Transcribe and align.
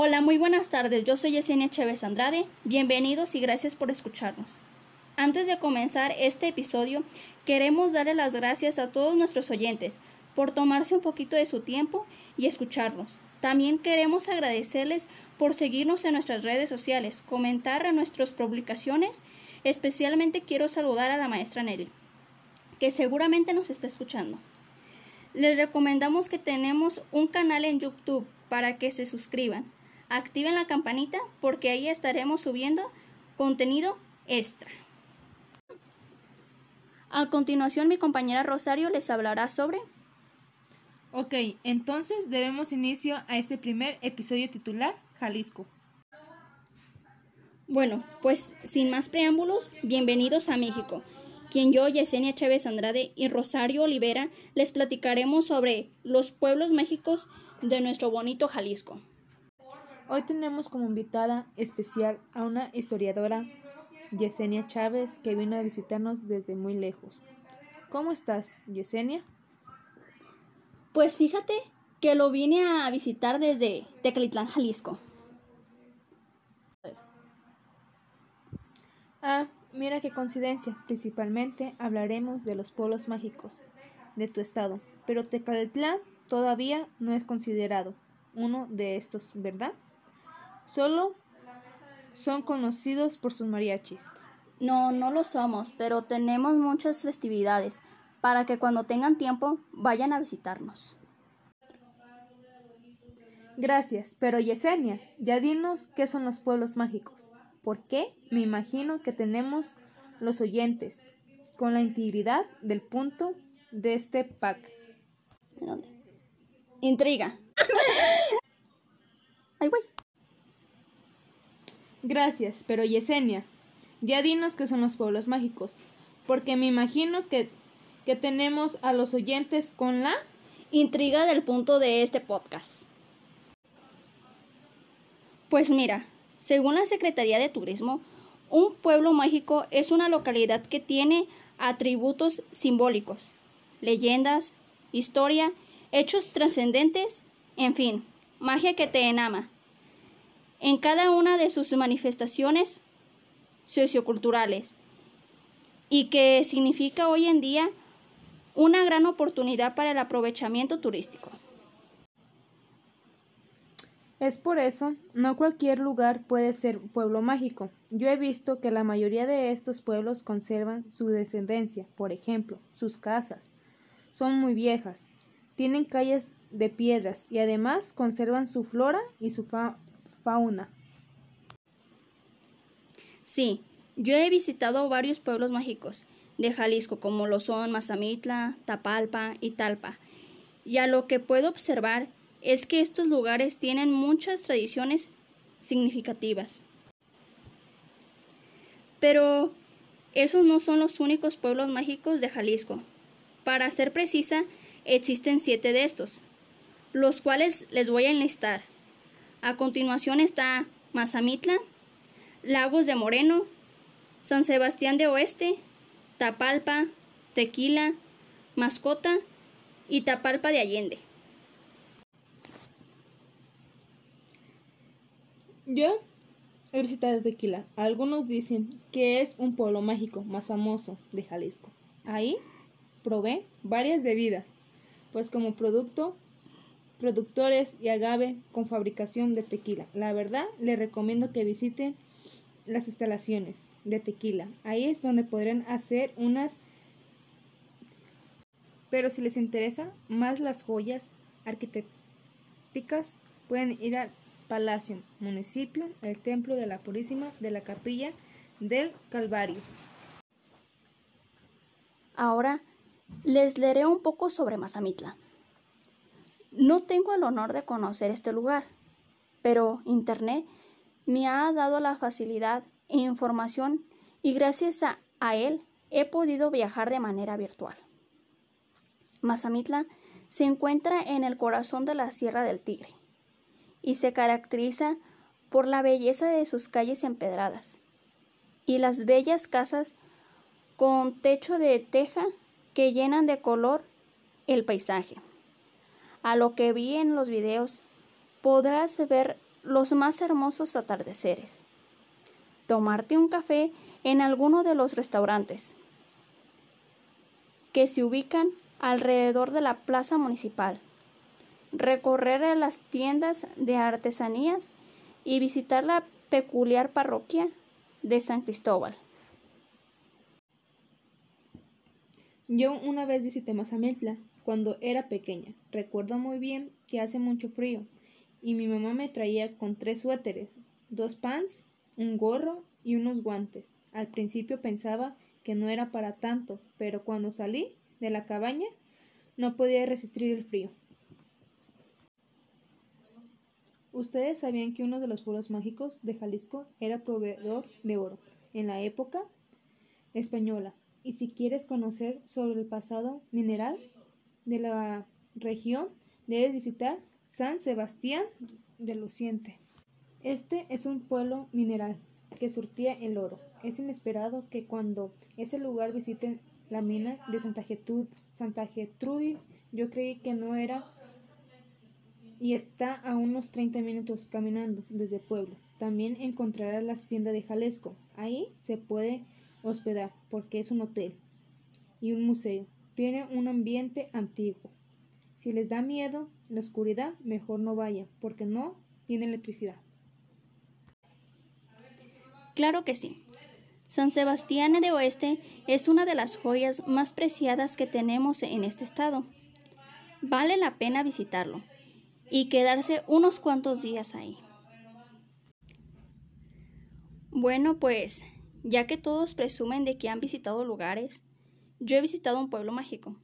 Hola, 0.00 0.20
muy 0.20 0.38
buenas 0.38 0.68
tardes. 0.68 1.02
Yo 1.02 1.16
soy 1.16 1.32
Yesenia 1.32 1.68
Chévez 1.68 2.04
Andrade. 2.04 2.46
Bienvenidos 2.62 3.34
y 3.34 3.40
gracias 3.40 3.74
por 3.74 3.90
escucharnos. 3.90 4.56
Antes 5.16 5.48
de 5.48 5.58
comenzar 5.58 6.14
este 6.16 6.46
episodio, 6.46 7.02
queremos 7.44 7.90
darle 7.90 8.14
las 8.14 8.32
gracias 8.32 8.78
a 8.78 8.92
todos 8.92 9.16
nuestros 9.16 9.50
oyentes 9.50 9.98
por 10.36 10.52
tomarse 10.52 10.94
un 10.94 11.00
poquito 11.00 11.34
de 11.34 11.46
su 11.46 11.62
tiempo 11.62 12.06
y 12.36 12.46
escucharnos. 12.46 13.18
También 13.40 13.80
queremos 13.80 14.28
agradecerles 14.28 15.08
por 15.36 15.52
seguirnos 15.52 16.04
en 16.04 16.12
nuestras 16.12 16.44
redes 16.44 16.68
sociales, 16.68 17.24
comentar 17.28 17.84
en 17.84 17.96
nuestras 17.96 18.30
publicaciones. 18.30 19.20
Especialmente 19.64 20.42
quiero 20.42 20.68
saludar 20.68 21.10
a 21.10 21.16
la 21.16 21.26
maestra 21.26 21.64
Nelly, 21.64 21.88
que 22.78 22.92
seguramente 22.92 23.52
nos 23.52 23.68
está 23.68 23.88
escuchando. 23.88 24.38
Les 25.34 25.56
recomendamos 25.56 26.28
que 26.28 26.38
tenemos 26.38 27.02
un 27.10 27.26
canal 27.26 27.64
en 27.64 27.80
YouTube 27.80 28.28
para 28.48 28.78
que 28.78 28.92
se 28.92 29.04
suscriban. 29.04 29.64
Activen 30.08 30.54
la 30.54 30.66
campanita 30.66 31.18
porque 31.40 31.70
ahí 31.70 31.88
estaremos 31.88 32.40
subiendo 32.40 32.90
contenido 33.36 33.98
extra. 34.26 34.70
A 37.10 37.30
continuación 37.30 37.88
mi 37.88 37.98
compañera 37.98 38.42
Rosario 38.42 38.90
les 38.90 39.10
hablará 39.10 39.48
sobre... 39.48 39.78
Ok, 41.12 41.34
entonces 41.64 42.28
debemos 42.28 42.72
inicio 42.72 43.22
a 43.28 43.38
este 43.38 43.56
primer 43.56 43.98
episodio 44.02 44.48
titular 44.50 44.94
Jalisco. 45.18 45.66
Bueno, 47.66 48.04
pues 48.22 48.54
sin 48.64 48.90
más 48.90 49.08
preámbulos, 49.08 49.70
bienvenidos 49.82 50.48
a 50.48 50.56
México, 50.56 51.02
quien 51.50 51.72
yo, 51.72 51.88
Yesenia 51.88 52.34
Chávez 52.34 52.66
Andrade 52.66 53.12
y 53.14 53.28
Rosario 53.28 53.82
Olivera 53.82 54.28
les 54.54 54.70
platicaremos 54.70 55.46
sobre 55.46 55.90
los 56.02 56.30
pueblos 56.30 56.72
mágicos 56.72 57.26
de 57.62 57.80
nuestro 57.80 58.10
bonito 58.10 58.48
Jalisco. 58.48 59.00
Hoy 60.10 60.22
tenemos 60.22 60.70
como 60.70 60.86
invitada 60.86 61.44
especial 61.58 62.18
a 62.32 62.42
una 62.42 62.70
historiadora, 62.72 63.44
Yesenia 64.10 64.66
Chávez, 64.66 65.18
que 65.22 65.34
vino 65.34 65.54
a 65.54 65.62
visitarnos 65.62 66.26
desde 66.26 66.54
muy 66.54 66.72
lejos. 66.72 67.20
¿Cómo 67.90 68.10
estás, 68.10 68.48
Yesenia? 68.66 69.22
Pues 70.94 71.18
fíjate 71.18 71.52
que 72.00 72.14
lo 72.14 72.30
vine 72.30 72.64
a 72.66 72.90
visitar 72.90 73.38
desde 73.38 73.86
Tecalitlán, 74.02 74.46
Jalisco. 74.46 74.98
Ah, 79.20 79.46
mira 79.74 80.00
qué 80.00 80.10
coincidencia. 80.10 80.74
Principalmente 80.86 81.74
hablaremos 81.78 82.44
de 82.44 82.54
los 82.54 82.72
pueblos 82.72 83.08
mágicos 83.08 83.52
de 84.16 84.26
tu 84.26 84.40
estado, 84.40 84.80
pero 85.06 85.22
Tecalitlán 85.22 85.98
todavía 86.28 86.88
no 86.98 87.12
es 87.12 87.24
considerado 87.24 87.92
uno 88.34 88.66
de 88.70 88.96
estos, 88.96 89.32
¿verdad? 89.34 89.74
Solo 90.68 91.14
son 92.12 92.42
conocidos 92.42 93.16
por 93.16 93.32
sus 93.32 93.46
mariachis. 93.46 94.10
No, 94.60 94.92
no 94.92 95.10
lo 95.10 95.24
somos, 95.24 95.72
pero 95.72 96.04
tenemos 96.04 96.56
muchas 96.56 97.02
festividades 97.02 97.80
para 98.20 98.44
que 98.44 98.58
cuando 98.58 98.84
tengan 98.84 99.16
tiempo 99.16 99.58
vayan 99.72 100.12
a 100.12 100.18
visitarnos. 100.18 100.96
Gracias, 103.56 104.16
pero 104.18 104.38
Yesenia, 104.38 105.00
ya 105.18 105.40
dinos 105.40 105.88
qué 105.96 106.06
son 106.06 106.24
los 106.24 106.38
pueblos 106.38 106.76
mágicos. 106.76 107.30
¿Por 107.62 107.80
qué? 107.80 108.14
Me 108.30 108.40
imagino 108.40 109.00
que 109.00 109.12
tenemos 109.12 109.76
los 110.20 110.40
oyentes 110.40 111.02
con 111.56 111.74
la 111.74 111.80
integridad 111.80 112.44
del 112.62 112.80
punto 112.80 113.34
de 113.72 113.94
este 113.94 114.24
pack. 114.24 114.70
¿Dónde? 115.60 115.88
Intriga. 116.80 117.36
Ay, 119.58 119.68
güey. 119.68 119.82
Gracias, 122.02 122.64
pero 122.66 122.84
Yesenia, 122.84 123.44
ya 124.00 124.22
dinos 124.22 124.54
qué 124.54 124.66
son 124.66 124.80
los 124.80 124.96
pueblos 124.96 125.26
mágicos, 125.26 125.74
porque 126.26 126.56
me 126.56 126.66
imagino 126.66 127.28
que, 127.28 127.50
que 128.06 128.14
tenemos 128.14 128.78
a 128.82 128.92
los 128.92 129.14
oyentes 129.14 129.72
con 129.74 130.02
la 130.02 130.12
intriga 130.70 131.26
del 131.26 131.42
punto 131.42 131.78
de 131.78 132.02
este 132.02 132.20
podcast. 132.20 132.84
Pues 135.48 135.70
mira, 135.70 136.04
según 136.36 136.76
la 136.76 136.86
Secretaría 136.86 137.38
de 137.38 137.48
Turismo, 137.48 138.00
un 138.50 138.74
pueblo 138.74 139.12
mágico 139.12 139.66
es 139.70 139.90
una 139.90 140.08
localidad 140.08 140.64
que 140.64 140.78
tiene 140.78 141.26
atributos 141.58 142.42
simbólicos, 142.52 143.32
leyendas, 143.80 144.54
historia, 144.92 145.52
hechos 145.90 146.28
trascendentes, 146.28 147.22
en 147.56 147.74
fin, 147.74 148.04
magia 148.38 148.74
que 148.74 148.86
te 148.86 149.08
enama. 149.08 149.48
En 150.60 150.78
cada 150.78 151.10
una 151.10 151.38
de 151.38 151.50
sus 151.50 151.72
manifestaciones 151.74 152.80
socioculturales 153.64 154.74
y 155.88 156.06
que 156.06 156.42
significa 156.44 157.08
hoy 157.08 157.26
en 157.26 157.40
día 157.40 157.68
una 158.54 158.82
gran 158.84 159.06
oportunidad 159.06 159.74
para 159.74 159.92
el 159.92 159.98
aprovechamiento 159.98 160.80
turístico. 160.80 161.30
Es 164.20 164.38
por 164.38 164.58
eso, 164.58 164.96
no 165.14 165.36
cualquier 165.36 165.78
lugar 165.78 166.22
puede 166.22 166.52
ser 166.52 166.80
pueblo 166.80 167.22
mágico. 167.22 167.70
Yo 167.90 168.08
he 168.08 168.16
visto 168.16 168.58
que 168.58 168.72
la 168.72 168.82
mayoría 168.82 169.26
de 169.26 169.52
estos 169.52 169.80
pueblos 169.80 170.24
conservan 170.24 170.90
su 170.90 171.06
descendencia, 171.06 171.86
por 171.94 172.10
ejemplo, 172.10 172.58
sus 172.72 172.98
casas. 172.98 173.52
Son 174.12 174.34
muy 174.34 174.54
viejas, 174.54 175.06
tienen 175.54 175.84
calles 175.84 176.26
de 176.50 176.68
piedras 176.68 177.26
y 177.30 177.38
además 177.38 177.92
conservan 177.92 178.48
su 178.48 178.64
flora 178.64 179.00
y 179.20 179.30
su 179.30 179.46
fauna. 180.28 180.68
Sí, 183.24 183.62
yo 183.96 184.14
he 184.14 184.28
visitado 184.28 184.90
varios 184.90 185.20
pueblos 185.20 185.50
mágicos 185.50 186.04
de 186.36 186.52
Jalisco, 186.52 187.00
como 187.00 187.26
lo 187.26 187.40
son 187.40 187.72
Mazamitla, 187.72 188.58
Tapalpa 188.66 189.32
y 189.40 189.52
Talpa, 189.52 189.98
y 190.66 190.76
a 190.76 190.86
lo 190.86 191.06
que 191.06 191.18
puedo 191.18 191.48
observar 191.48 192.08
es 192.42 192.66
que 192.66 192.82
estos 192.82 193.06
lugares 193.06 193.56
tienen 193.56 193.90
muchas 193.90 194.42
tradiciones 194.42 195.08
significativas. 195.60 196.60
Pero 199.00 199.54
esos 200.12 200.44
no 200.44 200.60
son 200.60 200.78
los 200.78 201.00
únicos 201.00 201.38
pueblos 201.38 201.68
mágicos 201.70 202.20
de 202.20 202.28
Jalisco. 202.28 202.82
Para 203.44 203.70
ser 203.70 203.94
precisa, 203.94 204.44
existen 204.84 205.38
siete 205.38 205.72
de 205.72 205.84
estos, 205.84 206.20
los 206.92 207.22
cuales 207.22 207.66
les 207.70 207.88
voy 207.88 208.04
a 208.04 208.10
enlistar. 208.10 208.67
A 209.40 209.56
continuación 209.56 210.18
está 210.18 210.66
Mazamitla, 210.92 211.56
Lagos 212.42 212.86
de 212.86 212.96
Moreno, 212.96 213.44
San 214.20 214.42
Sebastián 214.42 214.98
de 214.98 215.06
Oeste, 215.06 215.56
Tapalpa, 216.18 216.86
Tequila, 217.34 217.94
Mascota 218.56 219.18
y 219.88 220.00
Tapalpa 220.00 220.48
de 220.48 220.58
Allende. 220.58 220.98
Yo 225.66 226.00
he 226.72 226.82
visitado 226.82 227.22
Tequila. 227.22 227.64
Algunos 227.76 228.26
dicen 228.26 228.80
que 228.90 229.20
es 229.20 229.36
un 229.38 229.54
pueblo 229.54 229.82
mágico 229.82 230.22
más 230.24 230.46
famoso 230.46 230.98
de 231.12 231.22
Jalisco. 231.22 231.70
Ahí 232.04 232.36
probé 233.04 233.46
varias 233.62 234.02
bebidas, 234.02 234.44
pues 235.12 235.30
como 235.30 235.54
producto, 235.54 236.16
productores 236.98 237.74
y 237.80 237.88
agave 237.88 238.36
con 238.52 238.66
fabricación 238.66 239.34
de 239.34 239.42
tequila. 239.42 239.86
La 239.94 240.12
verdad, 240.12 240.44
les 240.60 240.78
recomiendo 240.78 241.32
que 241.32 241.44
visiten 241.44 241.94
las 242.66 242.86
instalaciones 242.88 243.66
de 243.84 244.00
tequila. 244.00 244.48
Ahí 244.64 244.84
es 244.84 245.02
donde 245.02 245.24
podrán 245.24 245.64
hacer 245.68 246.12
unas... 246.16 246.58
Pero 248.90 249.10
si 249.10 249.20
les 249.20 249.36
interesa 249.36 249.92
más 250.08 250.40
las 250.40 250.62
joyas 250.62 251.10
arquitectónicas, 251.44 253.18
pueden 253.48 253.76
ir 253.80 253.96
al 253.96 254.10
Palacio, 254.48 255.02
municipio, 255.20 255.88
el 256.00 256.18
Templo 256.18 256.54
de 256.56 256.66
la 256.66 256.78
Purísima 256.78 257.30
de 257.38 257.50
la 257.50 257.60
Capilla 257.60 258.10
del 258.60 258.92
Calvario. 259.10 259.60
Ahora 262.16 262.62
les 263.24 263.58
leeré 263.58 263.86
un 263.86 264.00
poco 264.00 264.30
sobre 264.30 264.56
Mazamitla. 264.56 265.16
No 266.58 266.82
tengo 266.82 267.14
el 267.14 267.22
honor 267.22 267.52
de 267.52 267.64
conocer 267.64 268.10
este 268.10 268.32
lugar, 268.32 268.64
pero 269.42 269.80
Internet 269.84 270.44
me 271.06 271.28
ha 271.28 271.52
dado 271.52 271.78
la 271.78 271.94
facilidad 271.94 272.64
e 272.88 272.98
información 272.98 273.86
y 274.22 274.34
gracias 274.34 274.82
a, 274.82 275.36
él 275.36 275.62
he 275.90 276.04
podido 276.04 276.50
viajar 276.50 276.90
de 276.90 276.98
manera 276.98 277.36
virtual. 277.36 277.76
Mazamitla 279.20 279.86
se 280.26 280.46
encuentra 280.46 281.00
en 281.00 281.22
el 281.22 281.36
corazón 281.36 281.84
de 281.84 281.94
la 281.94 282.10
Sierra 282.10 282.42
del 282.42 282.60
Tigre 282.60 282.92
y 283.80 283.94
se 283.94 284.12
caracteriza 284.12 284.96
por 285.50 285.68
la 285.68 285.80
belleza 285.80 286.26
de 286.26 286.44
sus 286.44 286.68
calles 286.68 287.04
empedradas 287.04 287.78
y 288.66 288.78
las 288.78 289.04
bellas 289.04 289.46
casas 289.46 289.94
con 290.74 291.20
techo 291.20 291.56
de 291.56 291.78
teja 291.78 292.26
que 292.74 292.92
llenan 292.92 293.26
de 293.26 293.40
color 293.40 293.84
el 294.48 294.64
paisaje. 294.64 295.18
A 296.22 296.36
lo 296.36 296.54
que 296.54 296.72
vi 296.72 296.96
en 296.96 297.14
los 297.14 297.28
videos, 297.28 297.82
podrás 298.40 298.96
ver 299.08 299.36
los 299.62 299.92
más 299.92 300.20
hermosos 300.20 300.76
atardeceres, 300.76 301.62
tomarte 302.66 303.16
un 303.16 303.28
café 303.28 303.70
en 304.04 304.20
alguno 304.20 304.62
de 304.62 304.74
los 304.74 304.94
restaurantes 304.94 305.76
que 307.72 307.86
se 307.86 308.02
ubican 308.02 308.48
alrededor 308.80 309.50
de 309.50 309.60
la 309.60 309.74
plaza 309.74 310.18
municipal, 310.18 310.80
recorrer 311.72 312.56
las 312.56 312.78
tiendas 312.78 313.46
de 313.56 313.76
artesanías 313.76 314.68
y 315.24 315.40
visitar 315.40 315.84
la 315.84 316.02
peculiar 316.30 316.90
parroquia 316.90 317.48
de 318.02 318.20
San 318.20 318.42
Cristóbal. 318.42 318.94
Yo 322.50 322.80
una 322.80 323.04
vez 323.04 323.22
visité 323.22 323.52
Mazamitla 323.52 324.16
cuando 324.42 324.78
era 324.80 325.10
pequeña. 325.10 325.52
Recuerdo 325.70 326.18
muy 326.18 326.38
bien 326.38 326.72
que 326.86 326.98
hace 326.98 327.18
mucho 327.18 327.50
frío 327.50 327.84
y 328.40 328.54
mi 328.54 328.68
mamá 328.68 328.94
me 328.94 329.10
traía 329.10 329.58
con 329.58 329.76
tres 329.76 330.00
suéteres, 330.00 330.48
dos 330.88 331.16
pants, 331.16 331.66
un 331.98 332.16
gorro 332.16 332.64
y 332.82 332.96
unos 332.96 333.22
guantes. 333.22 333.66
Al 333.92 334.08
principio 334.08 334.62
pensaba 334.62 335.14
que 335.42 335.54
no 335.54 335.68
era 335.68 335.92
para 335.92 336.16
tanto, 336.16 336.58
pero 336.78 337.04
cuando 337.04 337.32
salí 337.32 337.74
de 338.00 338.08
la 338.08 338.24
cabaña 338.24 338.68
no 339.36 339.54
podía 339.54 339.84
resistir 339.84 340.32
el 340.32 340.44
frío. 340.44 340.70
¿Ustedes 343.92 344.38
sabían 344.38 344.72
que 344.72 344.84
uno 344.84 345.00
de 345.00 345.06
los 345.06 345.20
pueblos 345.20 345.50
mágicos 345.50 345.98
de 346.00 346.14
Jalisco 346.14 346.66
era 346.80 347.04
proveedor 347.04 347.66
de 347.82 347.98
oro 347.98 348.18
en 348.54 348.68
la 348.68 348.80
época 348.80 349.20
española? 350.14 350.72
Y 351.02 351.14
si 351.14 351.28
quieres 351.28 351.64
conocer 351.64 352.20
sobre 352.24 352.60
el 352.60 352.66
pasado 352.66 353.22
mineral 353.30 353.78
de 354.44 354.58
la 354.58 355.06
región, 355.34 355.88
debes 356.26 356.52
visitar 356.52 356.98
San 357.28 357.60
Sebastián 357.60 358.24
de 358.78 358.94
Luciente. 358.94 359.58
Este 360.22 360.66
es 360.68 360.86
un 360.86 361.00
pueblo 361.00 361.48
mineral 361.52 361.96
que 362.38 362.50
surtía 362.50 362.92
el 362.92 363.18
oro. 363.18 363.38
Es 363.62 363.78
inesperado 363.78 364.48
que 364.50 364.66
cuando 364.66 365.12
ese 365.36 365.58
lugar 365.58 365.92
visiten 365.92 366.40
la 366.70 366.82
mina 366.82 367.18
de 367.30 367.40
Santa, 367.40 367.64
Santa 368.32 368.66
Getrudis, 368.66 369.38
yo 369.72 369.90
creí 369.90 370.16
que 370.16 370.34
no 370.34 370.54
era 370.54 370.84
y 372.40 372.54
está 372.54 372.94
a 372.94 373.16
unos 373.16 373.50
30 373.50 373.80
minutos 373.80 374.28
caminando 374.28 374.84
desde 374.88 375.18
pueblo. 375.18 375.56
También 375.78 376.16
encontrarás 376.20 376.82
la 376.82 376.94
hacienda 376.94 377.32
de 377.32 377.42
Jalisco. 377.42 377.96
Ahí 378.16 378.48
se 378.58 378.76
puede 378.76 379.24
hospedar 379.70 380.12
porque 380.30 380.58
es 380.58 380.70
un 380.70 380.80
hotel 380.80 381.18
y 382.00 382.12
un 382.12 382.22
museo. 382.22 382.66
Tiene 382.94 383.26
un 383.30 383.48
ambiente 383.48 384.10
antiguo. 384.12 384.72
Si 385.40 385.52
les 385.52 385.68
da 385.68 385.82
miedo 385.82 386.28
la 386.48 386.60
oscuridad, 386.60 387.14
mejor 387.20 387.60
no 387.60 387.74
vaya 387.74 388.06
porque 388.20 388.44
no 388.44 388.76
tiene 389.06 389.26
electricidad. 389.26 389.76
Claro 392.54 392.84
que 392.84 392.94
sí. 392.96 393.22
San 393.86 394.10
Sebastián 394.10 394.72
de 394.72 394.92
Oeste 394.92 395.38
es 395.66 395.88
una 395.88 396.04
de 396.04 396.14
las 396.14 396.36
joyas 396.36 396.86
más 396.86 397.12
preciadas 397.12 397.76
que 397.76 397.86
tenemos 397.86 398.42
en 398.42 398.64
este 398.64 398.84
estado. 398.84 399.24
Vale 400.20 400.56
la 400.56 400.76
pena 400.76 401.02
visitarlo 401.02 401.62
y 402.30 402.48
quedarse 402.48 403.02
unos 403.06 403.40
cuantos 403.40 403.80
días 403.80 404.14
ahí. 404.14 404.36
Bueno, 407.30 407.78
pues 407.78 408.24
ya 408.62 408.86
que 408.86 408.96
todos 408.96 409.34
presumen 409.34 409.84
de 409.84 409.98
que 409.98 410.08
han 410.08 410.20
visitado 410.20 410.64
lugares, 410.64 411.22
yo 411.80 411.96
he 411.96 412.00
visitado 412.00 412.40
un 412.40 412.50
pueblo 412.50 412.72
mágico. 412.72 413.16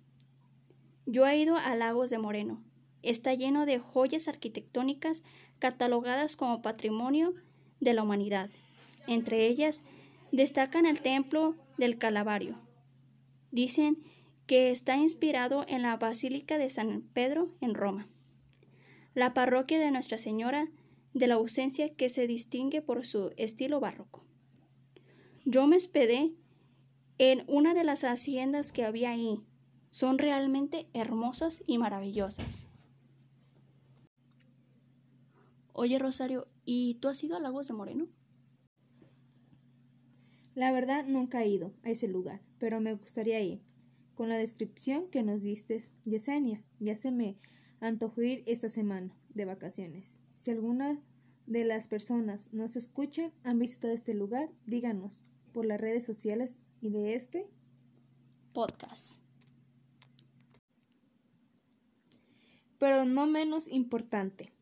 Yo 1.06 1.26
he 1.26 1.38
ido 1.38 1.56
a 1.56 1.74
Lagos 1.74 2.10
de 2.10 2.18
Moreno. 2.18 2.62
Está 3.02 3.34
lleno 3.34 3.66
de 3.66 3.78
joyas 3.78 4.28
arquitectónicas 4.28 5.22
catalogadas 5.58 6.36
como 6.36 6.62
patrimonio 6.62 7.34
de 7.80 7.94
la 7.94 8.02
humanidad. 8.02 8.50
Entre 9.06 9.46
ellas 9.46 9.82
destacan 10.32 10.86
el 10.86 11.00
templo 11.00 11.54
del 11.76 11.98
Calvario. 11.98 12.58
Dicen 13.50 14.02
que 14.46 14.70
está 14.70 14.96
inspirado 14.96 15.64
en 15.68 15.82
la 15.82 15.96
Basílica 15.96 16.58
de 16.58 16.68
San 16.68 17.02
Pedro 17.12 17.50
en 17.60 17.74
Roma. 17.74 18.08
La 19.14 19.34
parroquia 19.34 19.78
de 19.78 19.90
Nuestra 19.90 20.18
Señora 20.18 20.68
de 21.12 21.26
la 21.26 21.34
Ausencia 21.34 21.94
que 21.94 22.08
se 22.08 22.26
distingue 22.26 22.82
por 22.82 23.06
su 23.06 23.32
estilo 23.36 23.80
barroco. 23.80 24.24
Yo 25.46 25.66
me 25.66 25.76
hospedé 25.76 26.34
en 27.18 27.44
una 27.48 27.74
de 27.74 27.84
las 27.84 28.02
haciendas 28.02 28.72
que 28.72 28.82
había 28.82 29.10
ahí. 29.10 29.44
Son 29.90 30.16
realmente 30.16 30.88
hermosas 30.94 31.62
y 31.66 31.76
maravillosas. 31.76 32.66
Oye, 35.74 35.98
Rosario, 35.98 36.48
¿y 36.64 36.94
tú 36.94 37.08
has 37.08 37.22
ido 37.22 37.36
a 37.36 37.40
Lagos 37.40 37.68
de 37.68 37.74
Moreno? 37.74 38.08
La 40.54 40.72
verdad 40.72 41.04
nunca 41.06 41.42
he 41.42 41.48
ido 41.48 41.74
a 41.82 41.90
ese 41.90 42.08
lugar, 42.08 42.40
pero 42.58 42.80
me 42.80 42.94
gustaría 42.94 43.40
ir. 43.42 43.60
Con 44.14 44.30
la 44.30 44.38
descripción 44.38 45.10
que 45.10 45.22
nos 45.22 45.42
diste, 45.42 45.78
Yesenia, 46.04 46.64
ya 46.80 46.96
se 46.96 47.10
me 47.10 47.36
antojó 47.80 48.22
ir 48.22 48.44
esta 48.46 48.70
semana 48.70 49.14
de 49.28 49.44
vacaciones. 49.44 50.20
Si 50.32 50.52
alguna 50.52 51.02
de 51.46 51.64
las 51.64 51.86
personas 51.86 52.50
nos 52.50 52.76
escuchan, 52.76 53.30
han 53.42 53.58
visitado 53.58 53.92
este 53.92 54.14
lugar, 54.14 54.48
díganos 54.64 55.22
por 55.54 55.64
las 55.64 55.80
redes 55.80 56.04
sociales 56.04 56.58
y 56.82 56.90
de 56.90 57.14
este 57.14 57.48
podcast. 58.52 59.20
Pero 62.78 63.06
no 63.06 63.26
menos 63.26 63.68
importante, 63.68 64.52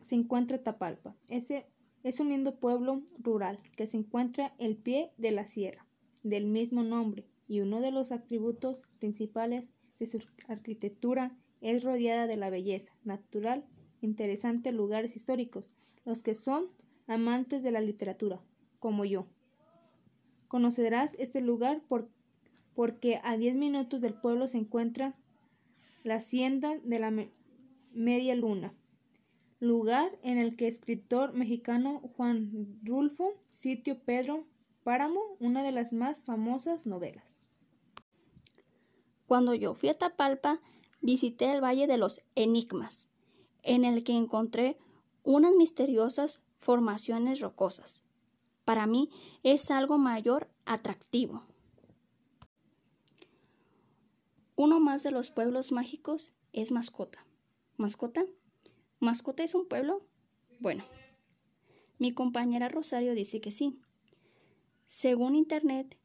se 0.00 0.16
encuentra 0.16 0.60
Tapalpa. 0.60 1.14
Ese 1.28 1.66
es 2.02 2.18
un 2.18 2.30
lindo 2.30 2.58
pueblo 2.58 3.02
rural 3.18 3.60
que 3.76 3.86
se 3.86 3.98
encuentra 3.98 4.54
el 4.58 4.76
pie 4.76 5.12
de 5.18 5.30
la 5.30 5.46
sierra, 5.46 5.86
del 6.22 6.46
mismo 6.46 6.82
nombre, 6.82 7.26
y 7.46 7.60
uno 7.60 7.80
de 7.80 7.92
los 7.92 8.10
atributos 8.10 8.80
principales 8.98 9.68
de 9.98 10.06
su 10.06 10.22
arquitectura 10.48 11.36
es 11.60 11.84
rodeada 11.84 12.26
de 12.26 12.36
la 12.36 12.50
belleza 12.50 12.92
natural, 13.04 13.66
interesantes 14.00 14.72
lugares 14.72 15.14
históricos, 15.14 15.70
los 16.04 16.22
que 16.22 16.34
son 16.34 16.66
amantes 17.06 17.62
de 17.62 17.70
la 17.70 17.80
literatura, 17.82 18.40
como 18.78 19.04
yo. 19.04 19.26
Conocerás 20.48 21.14
este 21.18 21.42
lugar 21.42 21.82
por, 21.88 22.08
porque 22.74 23.20
a 23.22 23.36
diez 23.36 23.54
minutos 23.54 24.00
del 24.00 24.14
pueblo 24.14 24.48
se 24.48 24.58
encuentra 24.58 25.14
la 26.04 26.16
hacienda 26.16 26.78
de 26.84 26.98
la 26.98 27.12
Media 27.92 28.34
Luna, 28.34 28.72
lugar 29.60 30.18
en 30.22 30.38
el 30.38 30.56
que 30.56 30.68
escritor 30.68 31.34
mexicano 31.34 32.00
Juan 32.16 32.78
Rulfo 32.82 33.34
sitio 33.48 33.98
Pedro 33.98 34.46
Páramo, 34.84 35.20
una 35.38 35.62
de 35.62 35.72
las 35.72 35.92
más 35.92 36.22
famosas 36.22 36.86
novelas. 36.86 37.42
Cuando 39.26 39.54
yo 39.54 39.74
fui 39.74 39.90
a 39.90 39.94
Tapalpa, 39.94 40.60
visité 41.02 41.52
el 41.52 41.62
Valle 41.62 41.86
de 41.86 41.98
los 41.98 42.22
Enigmas, 42.34 43.10
en 43.62 43.84
el 43.84 44.02
que 44.02 44.16
encontré 44.16 44.78
unas 45.24 45.52
misteriosas 45.52 46.42
formaciones 46.56 47.40
rocosas 47.40 48.02
para 48.68 48.86
mí 48.86 49.08
es 49.44 49.70
algo 49.70 49.96
mayor 49.96 50.46
atractivo. 50.66 51.42
Uno 54.56 54.78
más 54.78 55.02
de 55.02 55.10
los 55.10 55.30
pueblos 55.30 55.72
mágicos 55.72 56.34
es 56.52 56.70
Mascota. 56.70 57.24
¿Mascota? 57.78 58.26
¿Mascota 59.00 59.42
es 59.42 59.54
un 59.54 59.66
pueblo? 59.68 60.06
Bueno, 60.60 60.84
mi 61.98 62.12
compañera 62.12 62.68
Rosario 62.68 63.14
dice 63.14 63.40
que 63.40 63.50
sí. 63.50 63.80
Según 64.84 65.34
Internet, 65.34 65.96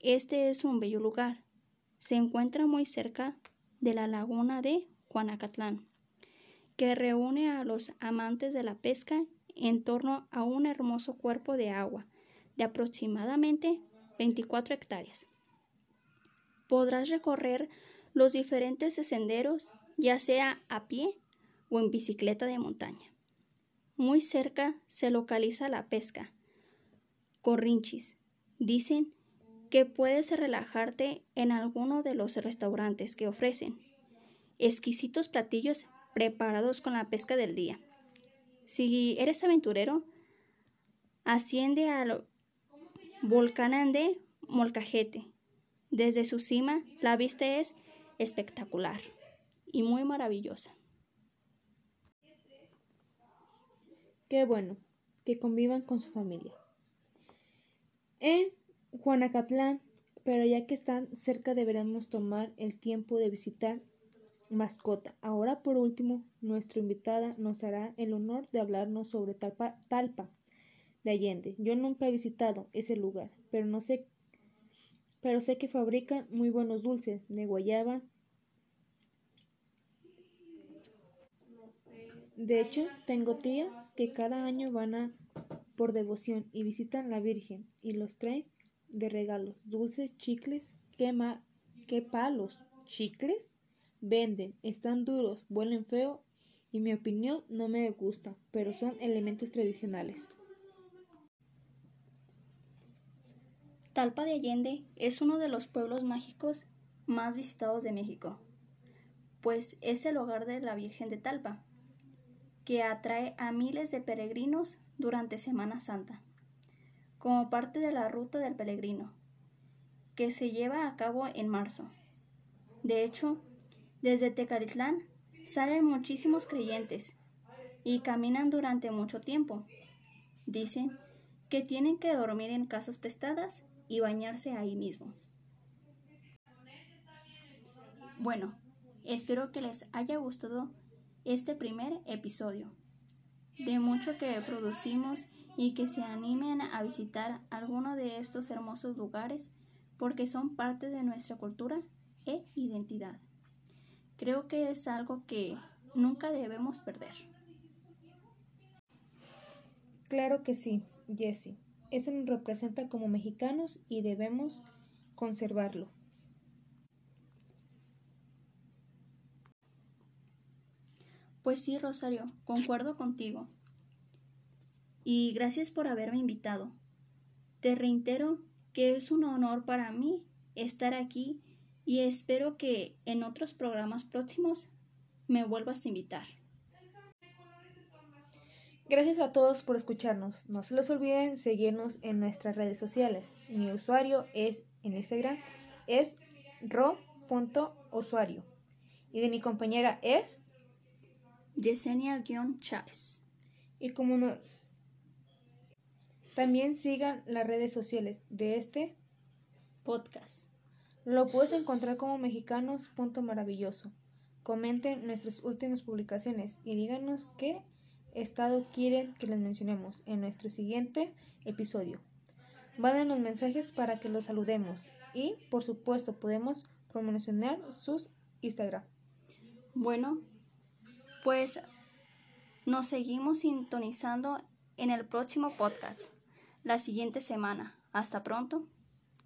este 0.00 0.48
es 0.48 0.64
un 0.64 0.80
bello 0.80 1.00
lugar. 1.00 1.42
Se 1.98 2.14
encuentra 2.14 2.66
muy 2.66 2.86
cerca 2.86 3.36
de 3.80 3.92
la 3.92 4.06
laguna 4.06 4.62
de 4.62 4.88
Juanacatlán, 5.08 5.86
que 6.78 6.94
reúne 6.94 7.50
a 7.50 7.62
los 7.64 7.92
amantes 8.00 8.54
de 8.54 8.62
la 8.62 8.74
pesca 8.74 9.22
en 9.56 9.82
torno 9.82 10.28
a 10.30 10.42
un 10.42 10.66
hermoso 10.66 11.16
cuerpo 11.16 11.56
de 11.56 11.70
agua 11.70 12.06
de 12.56 12.64
aproximadamente 12.64 13.80
24 14.18 14.74
hectáreas. 14.74 15.26
Podrás 16.68 17.08
recorrer 17.08 17.68
los 18.12 18.32
diferentes 18.32 18.94
senderos, 18.94 19.72
ya 19.96 20.18
sea 20.18 20.62
a 20.68 20.88
pie 20.88 21.20
o 21.68 21.80
en 21.80 21.90
bicicleta 21.90 22.46
de 22.46 22.58
montaña. 22.58 23.12
Muy 23.96 24.20
cerca 24.20 24.76
se 24.86 25.10
localiza 25.10 25.68
la 25.68 25.86
pesca. 25.86 26.32
Corrinchis. 27.40 28.18
Dicen 28.58 29.12
que 29.70 29.84
puedes 29.84 30.30
relajarte 30.36 31.24
en 31.34 31.52
alguno 31.52 32.02
de 32.02 32.14
los 32.14 32.36
restaurantes 32.36 33.16
que 33.16 33.28
ofrecen 33.28 33.78
exquisitos 34.58 35.28
platillos 35.28 35.86
preparados 36.14 36.80
con 36.80 36.94
la 36.94 37.08
pesca 37.10 37.36
del 37.36 37.54
día. 37.54 37.80
Si 38.66 39.16
eres 39.20 39.44
aventurero, 39.44 40.02
asciende 41.24 41.88
al 41.88 42.26
volcán 43.22 43.92
de 43.92 44.20
Molcajete. 44.48 45.24
Desde 45.90 46.24
su 46.24 46.40
cima 46.40 46.82
la 47.00 47.16
vista 47.16 47.58
es 47.58 47.76
espectacular 48.18 49.00
y 49.70 49.84
muy 49.84 50.02
maravillosa. 50.02 50.74
Qué 54.28 54.44
bueno, 54.44 54.76
que 55.24 55.38
convivan 55.38 55.82
con 55.82 56.00
su 56.00 56.10
familia. 56.10 56.52
En 58.18 58.48
Juanacatlán, 58.98 59.80
pero 60.24 60.44
ya 60.44 60.66
que 60.66 60.74
están 60.74 61.16
cerca 61.16 61.54
deberemos 61.54 62.10
tomar 62.10 62.52
el 62.56 62.76
tiempo 62.80 63.16
de 63.18 63.30
visitar 63.30 63.80
mascota. 64.50 65.14
Ahora 65.20 65.62
por 65.62 65.76
último, 65.76 66.24
nuestra 66.40 66.80
invitada 66.80 67.34
nos 67.38 67.64
hará 67.64 67.94
el 67.96 68.12
honor 68.12 68.46
de 68.50 68.60
hablarnos 68.60 69.08
sobre 69.08 69.34
Talpa, 69.34 69.78
Talpa 69.88 70.28
de 71.04 71.10
Allende. 71.12 71.54
Yo 71.58 71.76
nunca 71.76 72.08
he 72.08 72.12
visitado 72.12 72.68
ese 72.72 72.96
lugar, 72.96 73.30
pero 73.50 73.66
no 73.66 73.80
sé 73.80 74.06
pero 75.20 75.40
sé 75.40 75.58
que 75.58 75.66
fabrican 75.66 76.28
muy 76.30 76.50
buenos 76.50 76.82
dulces 76.82 77.20
de 77.28 77.46
guayaba. 77.46 78.00
De 82.36 82.60
hecho, 82.60 82.86
tengo 83.06 83.36
tías 83.36 83.92
que 83.96 84.12
cada 84.12 84.44
año 84.44 84.70
van 84.70 84.94
a 84.94 85.12
por 85.74 85.92
devoción 85.92 86.46
y 86.52 86.62
visitan 86.62 87.10
la 87.10 87.18
Virgen 87.18 87.66
y 87.82 87.92
los 87.92 88.18
traen 88.18 88.46
de 88.88 89.08
regalo 89.08 89.56
dulces, 89.64 90.16
chicles, 90.16 90.76
qué, 90.96 91.12
qué 91.88 92.02
palos, 92.02 92.60
chicles 92.84 93.55
venden, 94.08 94.54
están 94.62 95.04
duros, 95.04 95.44
huelen 95.48 95.84
feo 95.84 96.22
y 96.70 96.80
mi 96.80 96.92
opinión 96.92 97.44
no 97.48 97.68
me 97.68 97.90
gusta, 97.90 98.36
pero 98.50 98.72
son 98.72 98.96
elementos 99.00 99.50
tradicionales. 99.50 100.34
Talpa 103.92 104.24
de 104.24 104.34
Allende 104.34 104.84
es 104.96 105.22
uno 105.22 105.38
de 105.38 105.48
los 105.48 105.68
pueblos 105.68 106.04
mágicos 106.04 106.66
más 107.06 107.36
visitados 107.36 107.82
de 107.82 107.92
México, 107.92 108.38
pues 109.40 109.78
es 109.80 110.04
el 110.04 110.18
hogar 110.18 110.44
de 110.44 110.60
la 110.60 110.74
Virgen 110.74 111.08
de 111.08 111.16
Talpa, 111.16 111.62
que 112.64 112.82
atrae 112.82 113.34
a 113.38 113.52
miles 113.52 113.90
de 113.90 114.00
peregrinos 114.00 114.78
durante 114.98 115.38
Semana 115.38 115.80
Santa, 115.80 116.20
como 117.18 117.48
parte 117.48 117.80
de 117.80 117.92
la 117.92 118.08
ruta 118.08 118.38
del 118.38 118.54
peregrino, 118.54 119.12
que 120.14 120.30
se 120.30 120.50
lleva 120.50 120.88
a 120.88 120.96
cabo 120.96 121.26
en 121.26 121.48
marzo. 121.48 121.88
De 122.82 123.02
hecho, 123.02 123.38
desde 124.02 124.30
Tecalitlán 124.30 125.02
salen 125.44 125.84
muchísimos 125.84 126.46
creyentes 126.46 127.14
y 127.84 128.00
caminan 128.00 128.50
durante 128.50 128.90
mucho 128.90 129.20
tiempo. 129.20 129.64
Dicen 130.46 130.98
que 131.48 131.60
tienen 131.60 131.98
que 131.98 132.14
dormir 132.14 132.50
en 132.50 132.66
casas 132.66 132.98
prestadas 132.98 133.62
y 133.88 134.00
bañarse 134.00 134.52
ahí 134.52 134.74
mismo. 134.74 135.14
Bueno, 138.18 138.54
espero 139.04 139.52
que 139.52 139.60
les 139.60 139.86
haya 139.92 140.16
gustado 140.16 140.70
este 141.24 141.54
primer 141.54 142.00
episodio. 142.06 142.70
De 143.58 143.78
mucho 143.78 144.18
que 144.18 144.40
producimos 144.40 145.28
y 145.56 145.74
que 145.74 145.86
se 145.86 146.02
animen 146.02 146.60
a 146.60 146.82
visitar 146.82 147.40
alguno 147.50 147.96
de 147.96 148.18
estos 148.18 148.50
hermosos 148.50 148.96
lugares 148.96 149.50
porque 149.96 150.26
son 150.26 150.56
parte 150.56 150.90
de 150.90 151.02
nuestra 151.02 151.36
cultura 151.36 151.80
e 152.26 152.44
identidad. 152.54 153.18
Creo 154.16 154.48
que 154.48 154.70
es 154.70 154.88
algo 154.88 155.24
que 155.26 155.56
nunca 155.94 156.30
debemos 156.30 156.80
perder. 156.80 157.12
Claro 160.08 160.42
que 160.42 160.54
sí, 160.54 160.82
Jessie. 161.14 161.58
Eso 161.90 162.10
nos 162.10 162.26
representa 162.26 162.88
como 162.88 163.08
mexicanos 163.08 163.80
y 163.88 164.02
debemos 164.02 164.60
conservarlo. 165.14 165.88
Pues 171.42 171.62
sí, 171.62 171.78
Rosario, 171.78 172.32
concuerdo 172.44 172.96
contigo. 172.96 173.46
Y 175.04 175.32
gracias 175.32 175.70
por 175.70 175.86
haberme 175.86 176.18
invitado. 176.18 176.72
Te 177.60 177.76
reitero 177.76 178.40
que 178.72 178.96
es 178.96 179.12
un 179.12 179.22
honor 179.22 179.64
para 179.64 179.92
mí 179.92 180.24
estar 180.56 180.92
aquí 180.92 181.40
y 181.86 182.00
espero 182.00 182.58
que 182.58 182.96
en 183.06 183.22
otros 183.22 183.54
programas 183.54 184.04
próximos 184.04 184.68
me 185.28 185.44
vuelvas 185.44 185.86
a 185.86 185.88
invitar. 185.88 186.26
Gracias 188.88 189.18
a 189.18 189.32
todos 189.32 189.62
por 189.62 189.76
escucharnos. 189.76 190.44
No 190.48 190.62
se 190.62 190.74
les 190.74 190.90
olviden 190.90 191.38
seguirnos 191.38 191.98
en 192.02 192.20
nuestras 192.20 192.54
redes 192.56 192.78
sociales. 192.78 193.34
Mi 193.48 193.72
usuario 193.72 194.26
es 194.34 194.62
en 194.82 194.94
Instagram 194.94 195.38
es 195.86 196.18
ro.usuario 196.62 198.44
y 199.12 199.20
de 199.20 199.28
mi 199.28 199.40
compañera 199.40 199.98
es 200.02 200.42
Yesenia-Chávez. 201.56 203.22
Y 203.78 203.90
como 203.90 204.18
no, 204.18 204.38
también 206.34 206.74
sigan 206.74 207.22
las 207.26 207.46
redes 207.46 207.72
sociales 207.72 208.20
de 208.30 208.56
este 208.56 208.96
podcast. 209.84 210.55
Lo 211.06 211.28
puedes 211.28 211.52
encontrar 211.52 211.96
como 211.96 212.18
mexicanos. 212.18 212.90
Maravilloso. 213.22 213.92
Comenten 214.42 215.06
nuestras 215.06 215.40
últimas 215.44 215.82
publicaciones 215.82 216.58
y 216.64 216.74
díganos 216.74 217.30
qué 217.38 217.62
estado 218.12 218.66
quieren 218.74 219.14
que 219.14 219.28
les 219.28 219.38
mencionemos 219.38 220.02
en 220.04 220.20
nuestro 220.20 220.50
siguiente 220.50 221.14
episodio. 221.44 222.00
Manden 222.76 223.22
mensajes 223.22 223.70
para 223.70 224.00
que 224.00 224.08
los 224.08 224.24
saludemos 224.24 224.90
y, 225.14 225.36
por 225.48 225.62
supuesto, 225.62 226.18
podemos 226.18 226.68
promocionar 226.92 227.60
sus 227.70 228.10
Instagram. 228.40 228.82
Bueno, 229.74 230.18
pues 231.22 231.60
nos 232.66 232.88
seguimos 232.88 233.38
sintonizando 233.40 234.42
en 234.76 234.90
el 234.90 235.06
próximo 235.06 235.50
podcast 235.50 236.00
la 236.64 236.80
siguiente 236.80 237.20
semana. 237.20 237.78
Hasta 237.92 238.24
pronto. 238.24 238.66